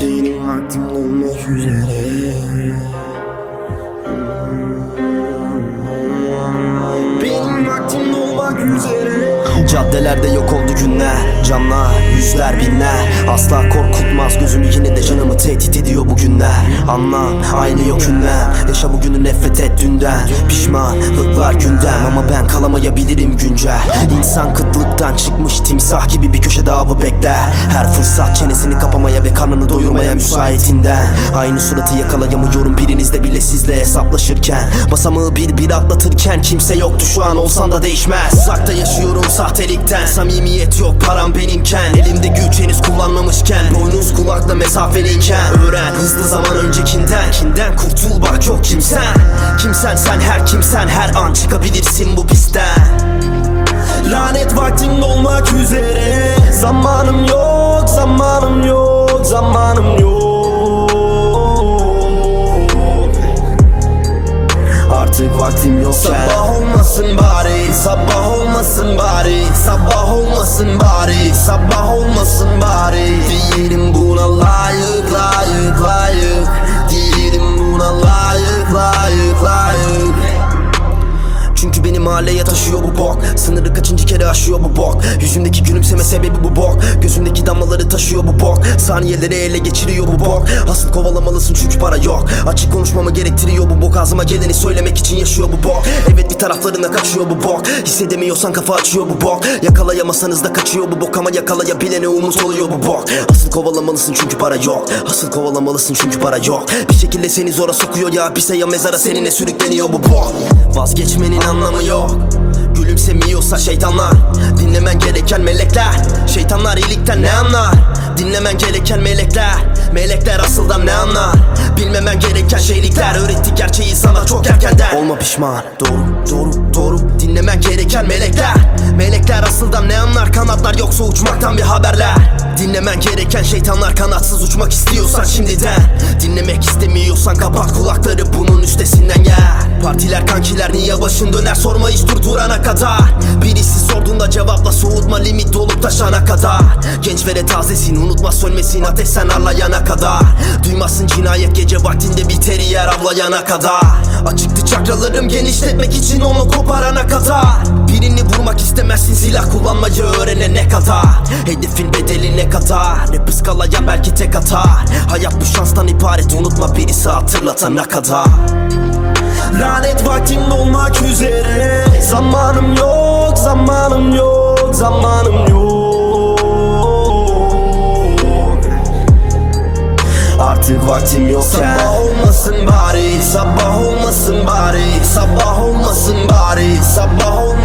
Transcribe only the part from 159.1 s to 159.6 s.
silah